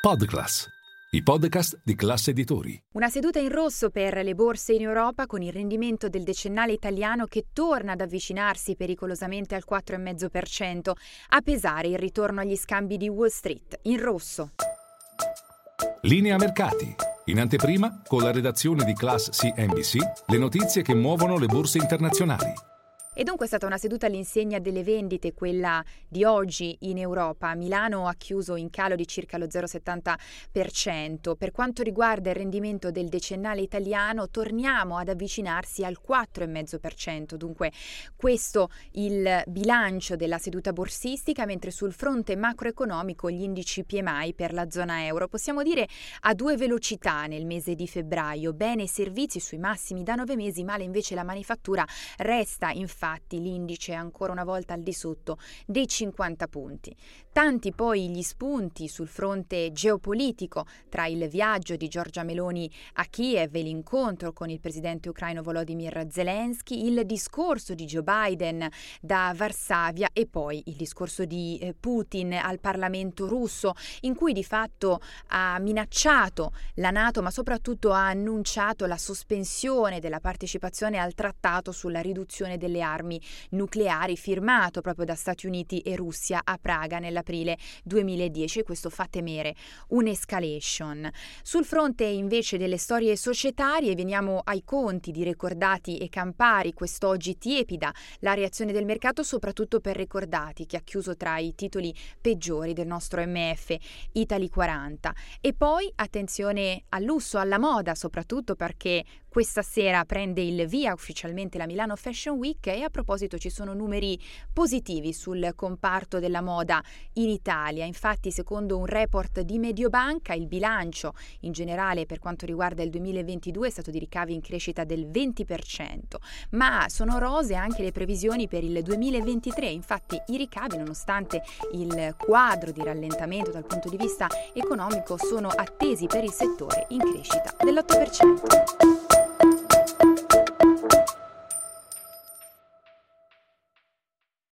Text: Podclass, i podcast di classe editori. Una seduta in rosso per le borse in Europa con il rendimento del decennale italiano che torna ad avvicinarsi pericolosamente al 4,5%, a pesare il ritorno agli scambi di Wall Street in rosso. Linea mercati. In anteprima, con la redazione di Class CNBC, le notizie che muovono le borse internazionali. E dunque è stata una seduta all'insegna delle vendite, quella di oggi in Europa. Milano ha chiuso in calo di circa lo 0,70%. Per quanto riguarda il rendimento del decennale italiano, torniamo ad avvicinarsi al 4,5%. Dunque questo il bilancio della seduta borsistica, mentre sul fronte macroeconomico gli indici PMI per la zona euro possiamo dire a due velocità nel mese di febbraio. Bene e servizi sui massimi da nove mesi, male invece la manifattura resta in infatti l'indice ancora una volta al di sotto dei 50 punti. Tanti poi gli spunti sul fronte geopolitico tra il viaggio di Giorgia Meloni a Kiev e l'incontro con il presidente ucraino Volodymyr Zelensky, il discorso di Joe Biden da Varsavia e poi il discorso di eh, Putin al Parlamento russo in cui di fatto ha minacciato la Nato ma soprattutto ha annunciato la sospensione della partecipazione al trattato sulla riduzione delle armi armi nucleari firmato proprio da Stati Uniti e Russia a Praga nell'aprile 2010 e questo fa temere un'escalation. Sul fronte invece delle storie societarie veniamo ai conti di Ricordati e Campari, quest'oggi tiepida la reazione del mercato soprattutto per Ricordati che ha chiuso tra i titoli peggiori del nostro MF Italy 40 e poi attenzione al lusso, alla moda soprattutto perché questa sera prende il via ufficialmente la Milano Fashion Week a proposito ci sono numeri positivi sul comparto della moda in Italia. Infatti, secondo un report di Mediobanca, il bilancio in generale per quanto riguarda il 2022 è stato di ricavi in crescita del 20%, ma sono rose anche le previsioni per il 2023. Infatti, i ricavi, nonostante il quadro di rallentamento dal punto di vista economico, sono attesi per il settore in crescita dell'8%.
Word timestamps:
Podclass, 0.00 0.66
i 1.10 1.22
podcast 1.22 1.82
di 1.84 1.94
classe 1.94 2.30
editori. 2.30 2.82
Una 2.92 3.10
seduta 3.10 3.38
in 3.38 3.50
rosso 3.50 3.90
per 3.90 4.14
le 4.24 4.34
borse 4.34 4.72
in 4.72 4.80
Europa 4.80 5.26
con 5.26 5.42
il 5.42 5.52
rendimento 5.52 6.08
del 6.08 6.22
decennale 6.22 6.72
italiano 6.72 7.26
che 7.26 7.48
torna 7.52 7.92
ad 7.92 8.00
avvicinarsi 8.00 8.76
pericolosamente 8.76 9.54
al 9.54 9.64
4,5%, 9.70 10.92
a 11.28 11.40
pesare 11.42 11.88
il 11.88 11.98
ritorno 11.98 12.40
agli 12.40 12.56
scambi 12.56 12.96
di 12.96 13.10
Wall 13.10 13.28
Street 13.28 13.80
in 13.82 14.00
rosso. 14.00 14.52
Linea 16.00 16.38
mercati. 16.38 16.94
In 17.26 17.38
anteprima, 17.38 18.00
con 18.06 18.22
la 18.22 18.32
redazione 18.32 18.86
di 18.86 18.94
Class 18.94 19.28
CNBC, 19.28 19.96
le 20.28 20.38
notizie 20.38 20.80
che 20.80 20.94
muovono 20.94 21.36
le 21.36 21.46
borse 21.46 21.76
internazionali. 21.76 22.54
E 23.12 23.24
dunque 23.24 23.46
è 23.46 23.48
stata 23.48 23.66
una 23.66 23.76
seduta 23.76 24.06
all'insegna 24.06 24.60
delle 24.60 24.84
vendite, 24.84 25.34
quella 25.34 25.84
di 26.06 26.22
oggi 26.22 26.76
in 26.82 26.96
Europa. 26.96 27.56
Milano 27.56 28.06
ha 28.06 28.14
chiuso 28.14 28.54
in 28.54 28.70
calo 28.70 28.94
di 28.94 29.04
circa 29.04 29.36
lo 29.36 29.46
0,70%. 29.46 31.34
Per 31.34 31.50
quanto 31.50 31.82
riguarda 31.82 32.30
il 32.30 32.36
rendimento 32.36 32.92
del 32.92 33.08
decennale 33.08 33.62
italiano, 33.62 34.30
torniamo 34.30 34.96
ad 34.96 35.08
avvicinarsi 35.08 35.84
al 35.84 35.98
4,5%. 36.06 37.34
Dunque 37.34 37.72
questo 38.14 38.70
il 38.92 39.42
bilancio 39.44 40.14
della 40.14 40.38
seduta 40.38 40.72
borsistica, 40.72 41.46
mentre 41.46 41.72
sul 41.72 41.92
fronte 41.92 42.36
macroeconomico 42.36 43.28
gli 43.28 43.42
indici 43.42 43.82
PMI 43.82 44.34
per 44.34 44.52
la 44.52 44.70
zona 44.70 45.04
euro 45.06 45.26
possiamo 45.26 45.64
dire 45.64 45.88
a 46.20 46.32
due 46.32 46.56
velocità 46.56 47.26
nel 47.26 47.44
mese 47.44 47.74
di 47.74 47.88
febbraio. 47.88 48.52
Bene 48.52 48.84
e 48.84 48.88
servizi 48.88 49.40
sui 49.40 49.58
massimi 49.58 50.04
da 50.04 50.14
nove 50.14 50.36
mesi, 50.36 50.62
male 50.62 50.84
invece 50.84 51.16
la 51.16 51.24
manifattura 51.24 51.84
resta 52.18 52.70
in 52.70 52.86
infatti 53.00 53.40
l'indice 53.40 53.94
ancora 53.94 54.30
una 54.30 54.44
volta 54.44 54.74
al 54.74 54.82
di 54.82 54.92
sotto 54.92 55.38
dei 55.64 55.86
50 55.88 56.46
punti. 56.48 56.94
Tanti 57.32 57.72
poi 57.72 58.10
gli 58.10 58.20
spunti 58.20 58.88
sul 58.88 59.08
fronte 59.08 59.72
geopolitico 59.72 60.66
tra 60.90 61.06
il 61.06 61.26
viaggio 61.28 61.76
di 61.76 61.88
Giorgia 61.88 62.24
Meloni 62.24 62.70
a 62.94 63.04
Kiev 63.06 63.54
e 63.54 63.62
l'incontro 63.62 64.34
con 64.34 64.50
il 64.50 64.60
presidente 64.60 65.08
ucraino 65.08 65.40
Volodymyr 65.40 66.08
Zelensky, 66.10 66.84
il 66.86 67.06
discorso 67.06 67.74
di 67.74 67.86
Joe 67.86 68.02
Biden 68.02 68.68
da 69.00 69.32
Varsavia 69.34 70.10
e 70.12 70.26
poi 70.26 70.62
il 70.66 70.76
discorso 70.76 71.24
di 71.24 71.58
eh, 71.58 71.74
Putin 71.78 72.34
al 72.34 72.60
Parlamento 72.60 73.26
russo 73.26 73.72
in 74.00 74.14
cui 74.14 74.34
di 74.34 74.44
fatto 74.44 75.00
ha 75.28 75.58
minacciato 75.58 76.52
la 76.74 76.90
Nato 76.90 77.22
ma 77.22 77.30
soprattutto 77.30 77.92
ha 77.92 78.08
annunciato 78.08 78.84
la 78.84 78.98
sospensione 78.98 80.00
della 80.00 80.20
partecipazione 80.20 80.98
al 80.98 81.14
trattato 81.14 81.72
sulla 81.72 82.00
riduzione 82.00 82.58
delle 82.58 82.82
armi 82.82 82.88
armi 82.90 83.20
nucleari 83.50 84.16
firmato 84.16 84.80
proprio 84.80 85.04
da 85.04 85.14
Stati 85.14 85.46
Uniti 85.46 85.78
e 85.80 85.96
Russia 85.96 86.40
a 86.44 86.58
Praga 86.60 86.98
nell'aprile 86.98 87.56
2010 87.84 88.60
e 88.60 88.62
questo 88.62 88.90
fa 88.90 89.06
temere 89.08 89.54
un'escalation. 89.88 91.10
Sul 91.42 91.64
fronte 91.64 92.04
invece 92.04 92.58
delle 92.58 92.78
storie 92.78 93.16
societarie 93.16 93.94
veniamo 93.94 94.40
ai 94.44 94.62
conti 94.64 95.10
di 95.10 95.24
Ricordati 95.24 95.98
e 95.98 96.08
Campari, 96.08 96.72
quest'oggi 96.72 97.38
tiepida 97.38 97.92
la 98.20 98.34
reazione 98.34 98.72
del 98.72 98.84
mercato 98.84 99.22
soprattutto 99.22 99.80
per 99.80 99.96
Ricordati 99.96 100.66
che 100.66 100.76
ha 100.76 100.82
chiuso 100.82 101.16
tra 101.16 101.38
i 101.38 101.54
titoli 101.54 101.94
peggiori 102.20 102.72
del 102.72 102.86
nostro 102.86 103.22
MF 103.24 103.76
Italy 104.12 104.48
40 104.48 105.14
e 105.40 105.52
poi 105.52 105.90
attenzione 105.94 106.84
al 106.90 107.02
lusso, 107.02 107.38
alla 107.38 107.58
moda 107.58 107.94
soprattutto 107.94 108.54
perché 108.54 109.04
questa 109.30 109.62
sera 109.62 110.04
prende 110.04 110.42
il 110.42 110.66
via 110.66 110.92
ufficialmente 110.92 111.56
la 111.56 111.66
Milano 111.66 111.94
Fashion 111.94 112.36
Week 112.36 112.66
a 112.84 112.90
proposito 112.90 113.38
ci 113.38 113.50
sono 113.50 113.74
numeri 113.74 114.18
positivi 114.52 115.12
sul 115.12 115.52
comparto 115.54 116.18
della 116.18 116.40
moda 116.40 116.82
in 117.14 117.28
Italia. 117.28 117.84
Infatti, 117.84 118.30
secondo 118.30 118.76
un 118.78 118.86
report 118.86 119.40
di 119.40 119.58
Mediobanca, 119.58 120.34
il 120.34 120.46
bilancio 120.46 121.14
in 121.40 121.52
generale 121.52 122.06
per 122.06 122.18
quanto 122.18 122.46
riguarda 122.46 122.82
il 122.82 122.90
2022 122.90 123.68
è 123.68 123.70
stato 123.70 123.90
di 123.90 123.98
ricavi 123.98 124.34
in 124.34 124.40
crescita 124.40 124.84
del 124.84 125.06
20%, 125.06 126.16
ma 126.50 126.86
sono 126.88 127.18
rose 127.18 127.54
anche 127.54 127.82
le 127.82 127.92
previsioni 127.92 128.48
per 128.48 128.64
il 128.64 128.82
2023. 128.82 129.66
Infatti, 129.68 130.20
i 130.26 130.36
ricavi, 130.36 130.76
nonostante 130.76 131.42
il 131.72 132.14
quadro 132.16 132.72
di 132.72 132.82
rallentamento 132.82 133.50
dal 133.50 133.66
punto 133.66 133.88
di 133.88 133.96
vista 133.96 134.28
economico, 134.52 135.16
sono 135.16 135.48
attesi 135.48 136.06
per 136.06 136.24
il 136.24 136.32
settore 136.32 136.86
in 136.90 136.98
crescita 136.98 137.54
dell'8%. 137.62 139.19